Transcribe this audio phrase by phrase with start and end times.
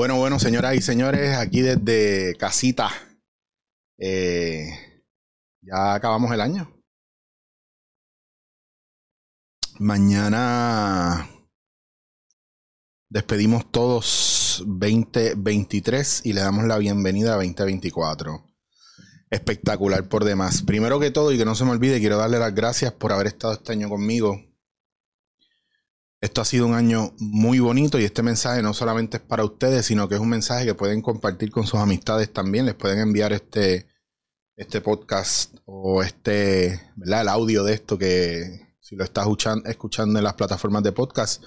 [0.00, 2.90] Bueno, bueno, señoras y señores, aquí desde casita.
[3.98, 4.70] Eh,
[5.60, 6.74] ya acabamos el año.
[9.78, 11.28] Mañana
[13.10, 18.42] despedimos todos 2023 y le damos la bienvenida a 2024.
[19.28, 20.62] Espectacular por demás.
[20.62, 23.26] Primero que todo, y que no se me olvide, quiero darle las gracias por haber
[23.26, 24.49] estado este año conmigo
[26.20, 29.86] esto ha sido un año muy bonito y este mensaje no solamente es para ustedes,
[29.86, 32.66] sino que es un mensaje que pueden compartir con sus amistades también.
[32.66, 33.86] Les pueden enviar este,
[34.54, 36.92] este podcast o este.
[37.02, 39.26] El audio de esto que si lo estás
[39.64, 41.42] escuchando, en las plataformas de podcast,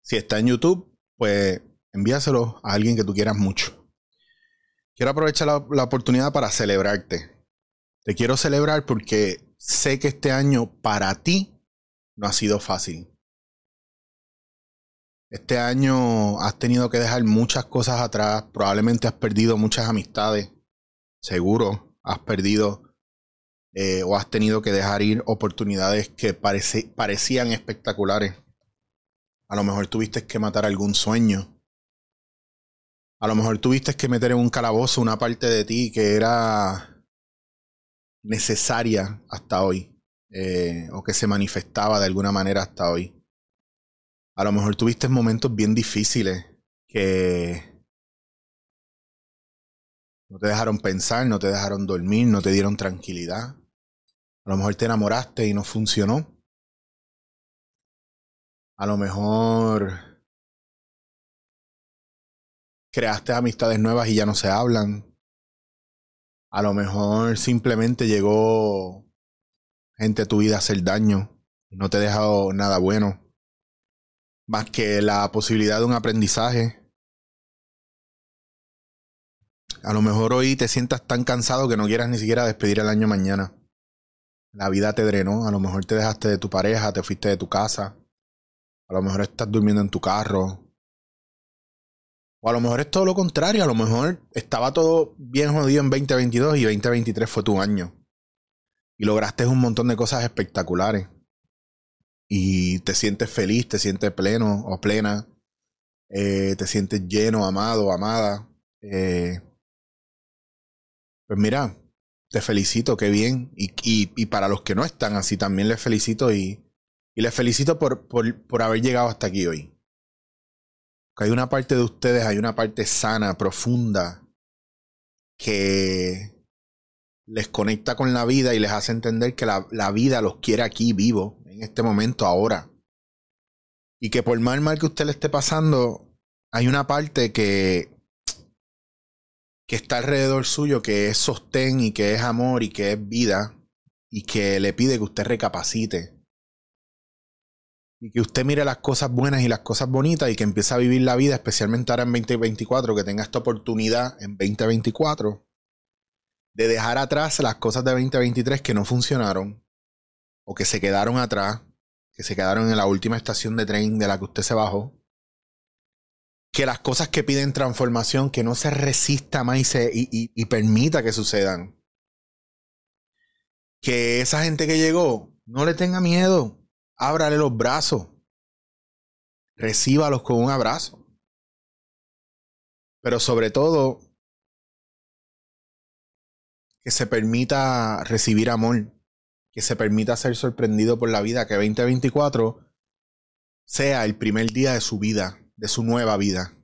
[0.00, 1.60] si está en YouTube, pues
[1.92, 3.86] envíaselo a alguien que tú quieras mucho.
[4.94, 7.36] Quiero aprovechar la oportunidad para celebrarte.
[8.02, 11.60] Te quiero celebrar porque sé que este año para ti
[12.14, 13.15] no ha sido fácil
[15.30, 20.52] este año has tenido que dejar muchas cosas atrás, probablemente has perdido muchas amistades,
[21.20, 22.94] seguro has perdido
[23.74, 28.34] eh, o has tenido que dejar ir oportunidades que parecían espectaculares.
[29.48, 31.60] A lo mejor tuviste que matar algún sueño.
[33.20, 37.04] A lo mejor tuviste que meter en un calabozo una parte de ti que era
[38.22, 43.16] necesaria hasta hoy, eh, o que se manifestaba de alguna manera hasta hoy
[44.36, 46.44] a lo mejor tuviste momentos bien difíciles
[46.86, 47.82] que
[50.28, 53.56] no te dejaron pensar, no te dejaron dormir, no te dieron tranquilidad.
[54.44, 56.38] A lo mejor te enamoraste y no funcionó.
[58.76, 59.90] A lo mejor
[62.92, 65.16] creaste amistades nuevas y ya no se hablan.
[66.50, 69.10] A lo mejor simplemente llegó
[69.96, 71.40] gente a tu vida a hacer daño
[71.70, 73.25] y no te ha dejado nada bueno
[74.46, 76.82] más que la posibilidad de un aprendizaje.
[79.82, 82.88] A lo mejor hoy te sientas tan cansado que no quieras ni siquiera despedir el
[82.88, 83.52] año mañana.
[84.52, 87.36] La vida te drenó, a lo mejor te dejaste de tu pareja, te fuiste de
[87.36, 87.96] tu casa.
[88.88, 90.62] A lo mejor estás durmiendo en tu carro.
[92.40, 95.82] O a lo mejor es todo lo contrario, a lo mejor estaba todo bien jodido
[95.82, 97.92] en 2022 y 2023 fue tu año.
[98.98, 101.08] Y lograste un montón de cosas espectaculares
[102.28, 105.28] y te sientes feliz, te sientes pleno o plena,
[106.08, 108.48] eh, te sientes lleno, amado, amada.
[108.80, 109.40] Eh,
[111.26, 111.76] pues mira,
[112.30, 113.52] te felicito, qué bien.
[113.56, 116.64] Y, y, para los que no están así, también les felicito y,
[117.14, 119.72] y les felicito por, por, por haber llegado hasta aquí hoy.
[121.16, 124.22] Que hay una parte de ustedes, hay una parte sana, profunda,
[125.38, 126.34] que
[127.26, 130.62] les conecta con la vida y les hace entender que la, la vida los quiere
[130.62, 132.70] aquí vivo en este momento, ahora.
[134.00, 136.14] Y que por mal mal que usted le esté pasando,
[136.52, 137.96] hay una parte que,
[139.66, 143.56] que está alrededor suyo, que es sostén y que es amor y que es vida,
[144.10, 146.14] y que le pide que usted recapacite.
[147.98, 150.78] Y que usted mire las cosas buenas y las cosas bonitas y que empiece a
[150.78, 155.42] vivir la vida, especialmente ahora en 2024, que tenga esta oportunidad en 2024
[156.54, 159.65] de dejar atrás las cosas de 2023 que no funcionaron
[160.46, 161.60] o que se quedaron atrás,
[162.12, 164.96] que se quedaron en la última estación de tren de la que usted se bajó.
[166.52, 171.02] Que las cosas que piden transformación, que no se resista más y, se, y, permita
[171.02, 171.76] que sucedan.
[173.82, 176.64] Que esa gente que llegó, no le tenga miedo,
[176.96, 178.08] ábrale los brazos,
[179.56, 181.04] recíbalos con un abrazo.
[183.02, 184.00] Pero sobre todo,
[186.82, 188.95] que se permita recibir amor,
[189.56, 192.60] que se permita ser sorprendido por la vida, que 2024
[193.64, 196.54] sea el primer día de su vida, de su nueva vida,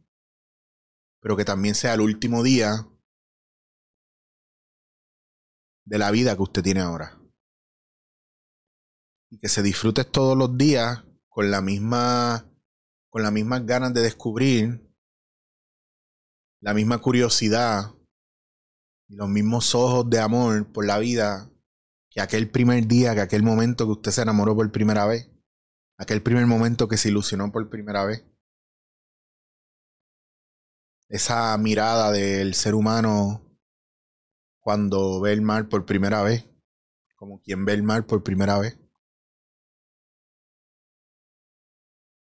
[1.23, 2.87] pero que también sea el último día
[5.87, 7.19] de la vida que usted tiene ahora.
[9.31, 12.47] Y que se disfrute todos los días con la misma
[13.09, 14.87] con las mismas ganas de descubrir,
[16.61, 17.95] la misma curiosidad
[19.09, 21.52] y los mismos ojos de amor por la vida
[22.13, 25.31] que aquel primer día, que aquel momento que usted se enamoró por primera vez,
[25.97, 28.25] aquel primer momento que se ilusionó por primera vez.
[31.09, 33.43] Esa mirada del ser humano
[34.61, 36.47] cuando ve el mar por primera vez,
[37.17, 38.79] como quien ve el mar por primera vez.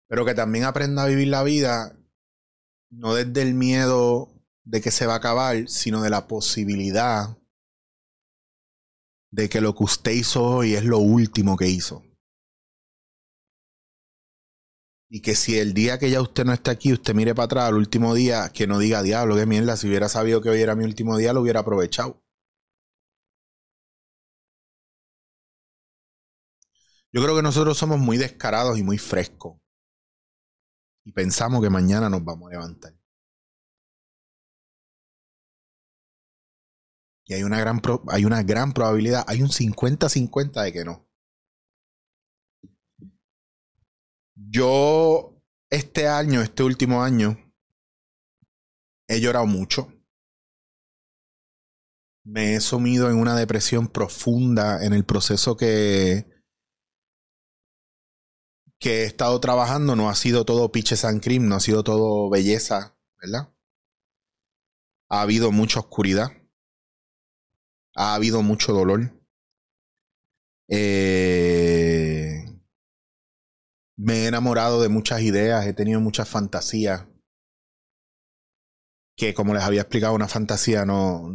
[0.09, 1.95] Pero que también aprenda a vivir la vida
[2.91, 4.33] no desde el miedo
[4.65, 7.37] de que se va a acabar, sino de la posibilidad
[9.31, 12.03] de que lo que usted hizo hoy es lo último que hizo.
[15.11, 17.65] Y que si el día que ya usted no está aquí, usted mire para atrás
[17.65, 20.75] al último día, que no diga, diablo, qué mierda, si hubiera sabido que hoy era
[20.75, 22.23] mi último día, lo hubiera aprovechado.
[27.11, 29.59] Yo creo que nosotros somos muy descarados y muy frescos.
[31.05, 32.98] Y pensamos que mañana nos vamos a levantar.
[37.29, 41.07] Y hay una gran, hay una gran probabilidad, hay un 50-50 de que no.
[44.35, 45.39] Yo,
[45.71, 47.37] este año, este último año,
[49.09, 49.93] he llorado mucho.
[52.25, 56.27] Me he sumido en una depresión profunda en el proceso que,
[58.81, 59.97] que he estado trabajando.
[59.97, 63.53] No ha sido todo pitches and cream, no ha sido todo belleza, ¿verdad?
[65.11, 66.31] Ha habido mucha oscuridad
[67.99, 69.13] ha habido mucho dolor.
[70.69, 72.45] Eh,
[73.97, 77.07] me he enamorado de muchas ideas, he tenido muchas fantasías.
[79.17, 81.29] Que como les había explicado, una fantasía no,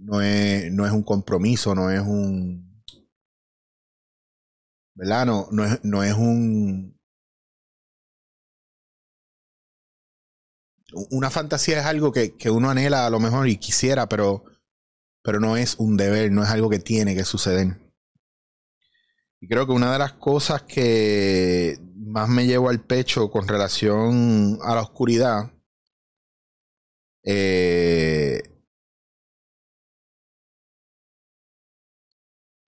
[0.00, 2.82] no, es, no es un compromiso, no es un.
[4.94, 5.26] ¿Verdad?
[5.26, 6.98] No, no, es, no es un.
[11.10, 14.44] Una fantasía es algo que, que uno anhela a lo mejor y quisiera, pero
[15.26, 17.80] pero no es un deber, no es algo que tiene que suceder.
[19.40, 24.60] Y creo que una de las cosas que más me llevo al pecho con relación
[24.62, 25.52] a la oscuridad
[27.24, 28.40] eh,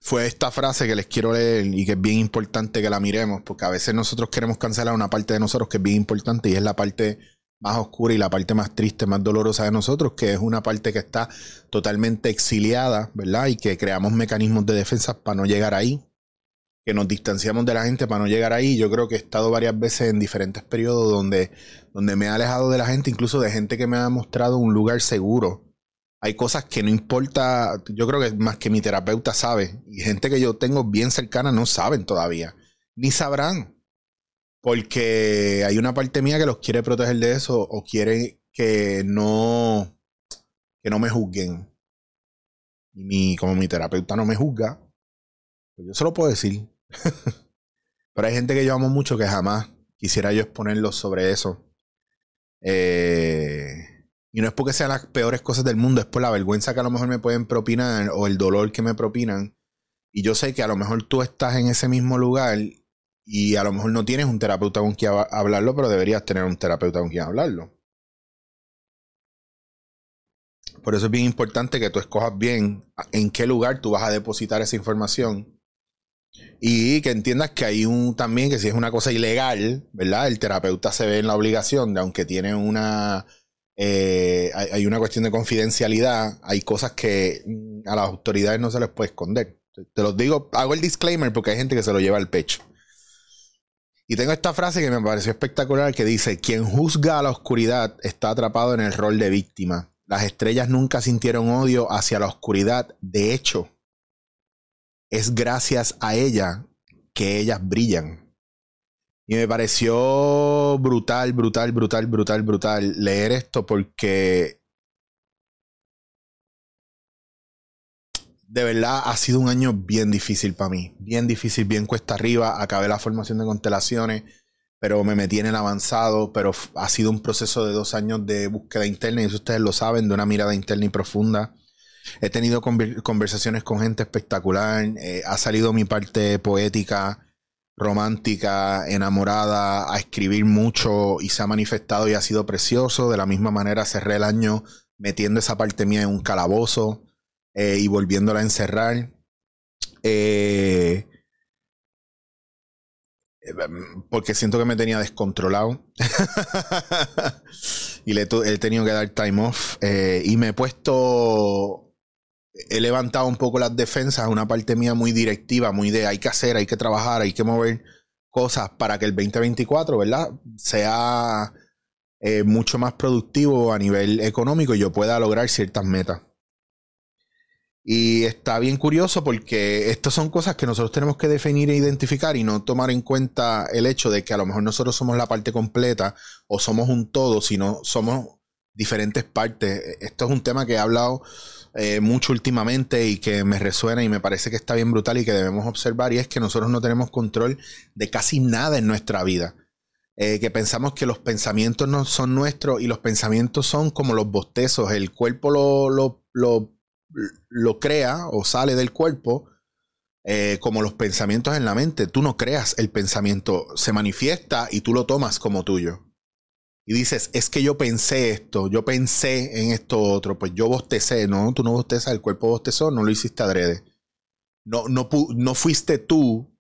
[0.00, 3.43] fue esta frase que les quiero leer y que es bien importante que la miremos,
[3.43, 6.55] porque a veces nosotros queremos cancelar una parte de nosotros que es bien importante y
[6.55, 7.20] es la parte
[7.60, 10.93] más oscura y la parte más triste, más dolorosa de nosotros, que es una parte
[10.93, 11.28] que está
[11.70, 13.46] totalmente exiliada, ¿verdad?
[13.46, 16.00] Y que creamos mecanismos de defensa para no llegar ahí,
[16.84, 18.76] que nos distanciamos de la gente para no llegar ahí.
[18.76, 21.50] Yo creo que he estado varias veces en diferentes periodos donde,
[21.93, 24.72] donde me he alejado de la gente, incluso de gente que me ha mostrado un
[24.72, 25.64] lugar seguro.
[26.20, 30.31] Hay cosas que no importa, yo creo que más que mi terapeuta sabe, y gente
[30.31, 32.56] que yo tengo bien cercana no saben todavía,
[32.96, 33.77] ni sabrán
[34.69, 39.99] porque hay una parte mía que los quiere proteger de eso o quiere que no,
[40.82, 41.75] que no me juzguen.
[42.93, 44.79] Y mi, como mi terapeuta no me juzga,
[45.75, 46.69] pues yo se lo puedo decir.
[48.12, 51.65] Pero hay gente que yo amo mucho que jamás quisiera yo exponerlos sobre eso.
[52.61, 53.73] Eh,
[54.32, 56.81] y no es porque sean las peores cosas del mundo, es por la vergüenza que
[56.81, 59.56] a lo mejor me pueden propinar o el dolor que me propinan.
[60.12, 62.59] Y yo sé que a lo mejor tú estás en ese mismo lugar
[63.30, 66.56] y a lo mejor no tienes un terapeuta con quien hablarlo, pero deberías tener un
[66.56, 67.70] terapeuta con quien hablarlo.
[70.82, 74.10] Por eso es bien importante que tú escojas bien en qué lugar tú vas a
[74.10, 75.60] depositar esa información.
[76.58, 80.29] Y que entiendas que hay un también, que si es una cosa ilegal, ¿verdad?
[80.29, 83.26] El terapeuta se ve en la obligación de, aunque tiene una.
[83.76, 87.44] Eh, hay una cuestión de confidencialidad, hay cosas que
[87.84, 89.60] a las autoridades no se les puede esconder.
[89.72, 92.62] Te los digo, hago el disclaimer porque hay gente que se lo lleva al pecho.
[94.10, 97.98] Y tengo esta frase que me pareció espectacular que dice, quien juzga a la oscuridad
[98.03, 99.93] está atrapado en el rol de víctima.
[100.06, 102.96] Las estrellas nunca sintieron odio hacia la oscuridad.
[103.03, 103.69] De hecho,
[105.10, 106.65] es gracias a ella
[107.12, 108.34] que ellas brillan.
[109.27, 114.57] Y me pareció brutal, brutal, brutal, brutal, brutal leer esto porque
[118.48, 120.96] de verdad ha sido un año bien difícil para mí.
[120.98, 122.62] Bien difícil, bien cuesta arriba.
[122.62, 124.24] Acabé la formación de constelaciones,
[124.81, 126.32] pero me metí en el avanzado.
[126.32, 129.72] Pero ha sido un proceso de dos años de búsqueda interna, y eso ustedes lo
[129.72, 131.55] saben, de una mirada interna y profunda.
[132.22, 134.82] He tenido conversaciones con gente espectacular.
[134.98, 137.26] Eh, ha salido mi parte poética,
[137.76, 143.10] romántica, enamorada, a escribir mucho y se ha manifestado y ha sido precioso.
[143.10, 144.64] De la misma manera cerré el año
[144.96, 147.02] metiendo esa parte mía en un calabozo
[147.55, 149.12] eh, y volviéndola a encerrar.
[150.02, 151.06] Eh,
[154.10, 155.86] porque siento que me tenía descontrolado.
[158.05, 159.76] y le he tenido que dar time off.
[159.81, 161.94] Eh, y me he puesto.
[162.70, 166.28] He levantado un poco las defensas, una parte mía muy directiva, muy de hay que
[166.28, 167.84] hacer, hay que trabajar, hay que mover
[168.31, 170.31] cosas para que el 2024, ¿verdad?
[170.56, 171.52] Sea
[172.44, 176.22] mucho más productivo a nivel económico y yo pueda lograr ciertas metas.
[177.85, 182.37] Y está bien curioso porque estas son cosas que nosotros tenemos que definir e identificar
[182.37, 185.27] y no tomar en cuenta el hecho de que a lo mejor nosotros somos la
[185.27, 186.15] parte completa
[186.47, 188.27] o somos un todo, sino somos
[188.75, 189.97] diferentes partes.
[190.01, 191.23] Esto es un tema que he hablado
[191.75, 195.25] eh, mucho últimamente y que me resuena y me parece que está bien brutal y
[195.25, 197.58] que debemos observar y es que nosotros no tenemos control
[197.94, 199.55] de casi nada en nuestra vida.
[200.17, 204.31] eh, que pensamos que los pensamientos no son nuestros y los pensamientos son como los
[204.31, 206.73] bostezos, el cuerpo lo, lo, lo,
[207.48, 209.48] lo crea o sale del cuerpo.
[210.24, 214.82] Eh, como los pensamientos en la mente, tú no creas el pensamiento, se manifiesta y
[214.82, 216.05] tú lo tomas como tuyo.
[216.84, 221.29] Y dices, es que yo pensé esto, yo pensé en esto otro, pues yo bostecé,
[221.29, 223.84] no, tú no bostezas, el cuerpo bostezó, no lo hiciste adrede.
[224.65, 226.50] No, no, no fuiste tú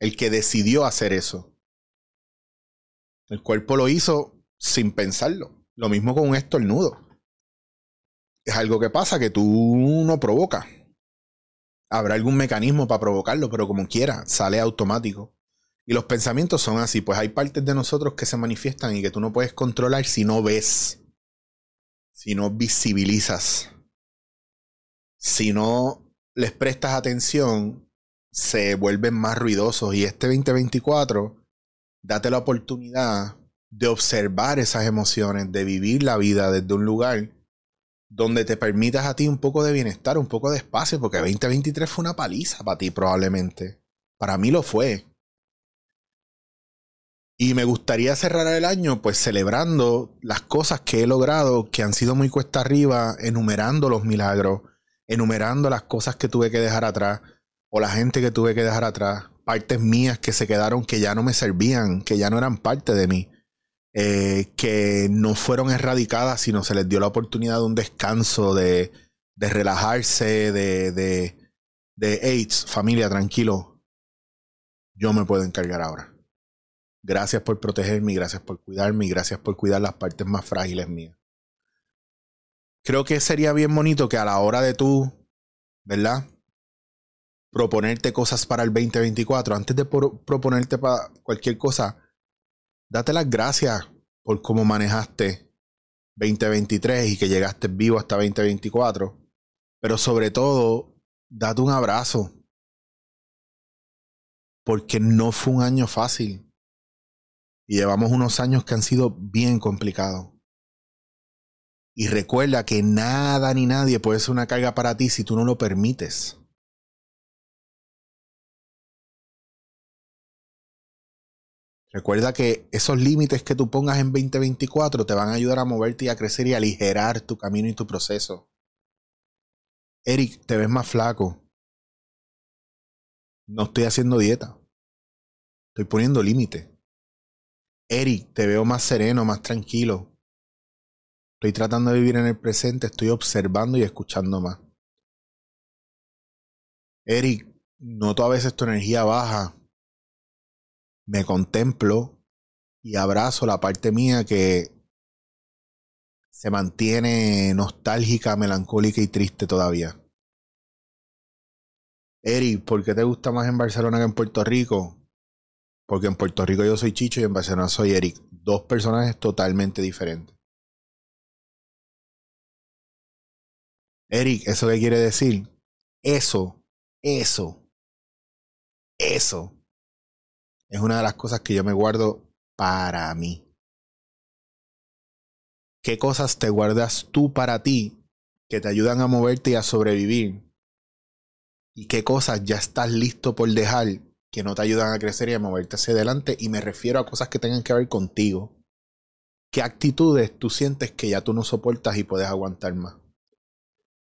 [0.00, 1.52] el que decidió hacer eso.
[3.28, 5.64] El cuerpo lo hizo sin pensarlo.
[5.74, 7.05] Lo mismo con un estornudo.
[8.46, 10.64] Es algo que pasa que tú no provocas.
[11.90, 15.34] Habrá algún mecanismo para provocarlo, pero como quiera, sale automático.
[15.84, 19.10] Y los pensamientos son así, pues hay partes de nosotros que se manifiestan y que
[19.10, 21.00] tú no puedes controlar si no ves,
[22.12, 23.70] si no visibilizas,
[25.18, 27.88] si no les prestas atención,
[28.32, 29.94] se vuelven más ruidosos.
[29.94, 31.44] Y este 2024
[32.02, 33.36] date la oportunidad
[33.70, 37.35] de observar esas emociones, de vivir la vida desde un lugar
[38.08, 41.88] donde te permitas a ti un poco de bienestar, un poco de espacio, porque 2023
[41.88, 43.80] fue una paliza para ti probablemente.
[44.18, 45.06] Para mí lo fue.
[47.38, 51.92] Y me gustaría cerrar el año pues celebrando las cosas que he logrado, que han
[51.92, 54.62] sido muy cuesta arriba, enumerando los milagros,
[55.06, 57.20] enumerando las cosas que tuve que dejar atrás,
[57.68, 61.14] o la gente que tuve que dejar atrás, partes mías que se quedaron que ya
[61.14, 63.28] no me servían, que ya no eran parte de mí,
[63.98, 68.92] eh, que no fueron erradicadas, sino se les dio la oportunidad de un descanso, de,
[69.36, 73.80] relajarse, de, AIDS, familia, tranquilo,
[74.94, 76.14] yo me puedo encargar ahora.
[77.02, 81.16] Gracias por protegerme, gracias por cuidarme gracias por cuidar las partes más frágiles mías.
[82.84, 85.10] Creo que sería bien bonito que a la hora de tú,
[85.84, 86.26] ¿verdad?
[87.50, 91.96] proponerte cosas para el 2024, antes de proponerte para cualquier cosa,
[92.88, 93.88] date las gracias
[94.22, 95.46] por cómo manejaste
[96.16, 99.18] 2023 y que llegaste vivo hasta 2024.
[99.80, 100.96] Pero sobre todo,
[101.28, 102.32] date un abrazo.
[104.64, 106.50] Porque no fue un año fácil.
[107.68, 110.32] Y llevamos unos años que han sido bien complicados.
[111.94, 115.44] Y recuerda que nada ni nadie puede ser una carga para ti si tú no
[115.44, 116.38] lo permites.
[121.96, 126.04] Recuerda que esos límites que tú pongas en 2024 te van a ayudar a moverte
[126.04, 128.50] y a crecer y a aligerar tu camino y tu proceso.
[130.04, 131.42] Eric, te ves más flaco.
[133.48, 134.58] No estoy haciendo dieta.
[135.70, 136.70] Estoy poniendo límite.
[137.88, 140.14] Eric, te veo más sereno, más tranquilo.
[141.36, 144.60] Estoy tratando de vivir en el presente, estoy observando y escuchando más.
[147.06, 147.48] Eric,
[147.78, 149.56] noto a veces tu energía baja
[151.06, 152.18] me contemplo
[152.82, 154.72] y abrazo la parte mía que
[156.30, 160.00] se mantiene nostálgica, melancólica y triste todavía.
[162.22, 164.98] Eric, ¿por qué te gusta más en Barcelona que en Puerto Rico?
[165.86, 168.20] Porque en Puerto Rico yo soy Chicho y en Barcelona soy Eric.
[168.30, 170.36] Dos personajes totalmente diferentes.
[174.10, 175.48] Eric, ¿eso qué quiere decir?
[176.02, 176.62] Eso,
[177.02, 177.62] eso,
[178.98, 179.55] eso
[180.68, 182.22] es una de las cosas que yo me guardo
[182.56, 183.46] para mí.
[185.82, 187.96] ¿Qué cosas te guardas tú para ti
[188.48, 190.42] que te ayudan a moverte y a sobrevivir?
[191.74, 194.00] ¿Y qué cosas ya estás listo por dejar
[194.32, 196.36] que no te ayudan a crecer y a moverte hacia adelante?
[196.40, 198.56] Y me refiero a cosas que tengan que ver contigo.
[199.52, 202.96] ¿Qué actitudes tú sientes que ya tú no soportas y puedes aguantar más?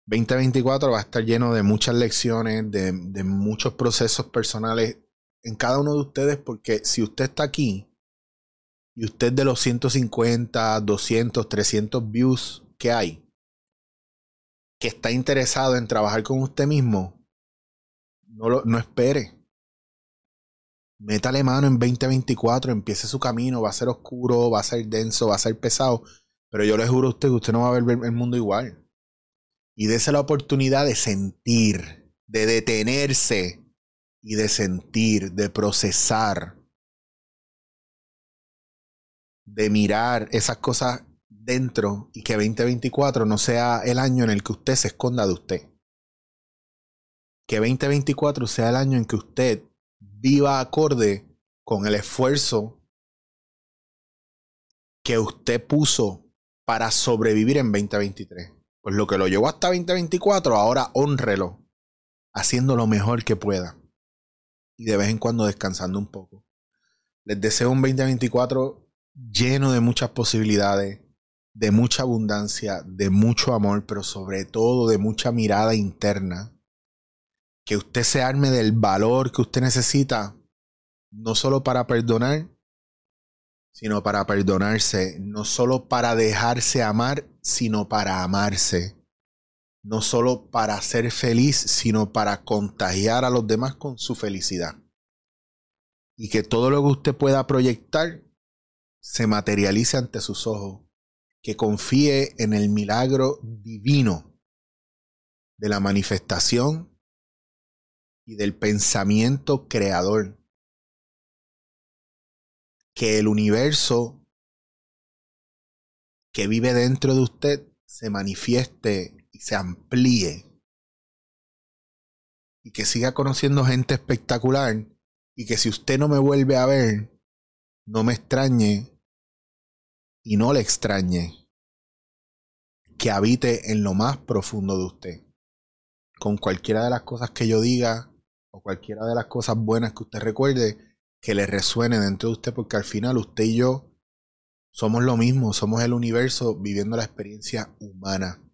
[0.07, 4.97] 2024 va a estar lleno de muchas lecciones, de, de muchos procesos personales
[5.43, 7.87] en cada uno de ustedes porque si usted está aquí
[8.95, 13.25] y usted de los 150, 200, 300 views que hay,
[14.81, 17.25] que está interesado en trabajar con usted mismo,
[18.27, 19.35] no, lo, no espere.
[21.01, 25.29] Métale mano en 2024, empiece su camino, va a ser oscuro, va a ser denso,
[25.29, 26.03] va a ser pesado,
[26.51, 28.85] pero yo le juro a usted que usted no va a ver el mundo igual.
[29.77, 33.68] Y dése la oportunidad de sentir, de detenerse
[34.23, 36.57] y de sentir, de procesar,
[39.45, 44.53] de mirar esas cosas dentro y que 2024 no sea el año en el que
[44.53, 45.71] usted se esconda de usted.
[47.47, 49.65] Que 2024 sea el año en que usted
[49.99, 51.27] viva acorde
[51.65, 52.83] con el esfuerzo
[55.03, 56.27] que usted puso
[56.67, 58.53] para sobrevivir en 2023.
[58.83, 61.67] Pues lo que lo llevó hasta 2024, ahora honrelo,
[62.35, 63.78] haciendo lo mejor que pueda
[64.79, 66.47] y de vez en cuando descansando un poco.
[67.25, 68.89] Les deseo un 2024
[69.31, 71.01] lleno de muchas posibilidades,
[71.53, 76.55] de mucha abundancia, de mucho amor, pero sobre todo de mucha mirada interna.
[77.67, 80.37] Que usted se arme del valor que usted necesita,
[81.11, 82.49] no solo para perdonar,
[83.73, 88.98] sino para perdonarse, no solo para dejarse amar, sino para amarse,
[89.89, 94.77] no solo para ser feliz, sino para contagiar a los demás con su felicidad.
[96.15, 98.23] Y que todo lo que usted pueda proyectar
[99.01, 100.87] se materialice ante sus ojos,
[101.43, 104.39] que confíe en el milagro divino
[105.57, 106.95] de la manifestación
[108.27, 110.39] y del pensamiento creador
[112.93, 114.23] que el universo
[116.31, 120.45] que vive dentro de usted se manifieste se amplíe.
[122.63, 124.87] Y que siga conociendo gente espectacular.
[125.37, 127.11] Y que si usted no me vuelve a ver,
[127.87, 128.93] no me extrañe
[130.23, 131.49] y no le extrañe
[132.99, 135.27] que habite en lo más profundo de usted.
[136.19, 138.13] Con cualquiera de las cosas que yo diga
[138.51, 142.53] o cualquiera de las cosas buenas que usted recuerde, que le resuene dentro de usted,
[142.53, 143.89] porque al final usted y yo
[144.71, 148.48] somos lo mismo, somos el universo viviendo la experiencia humana.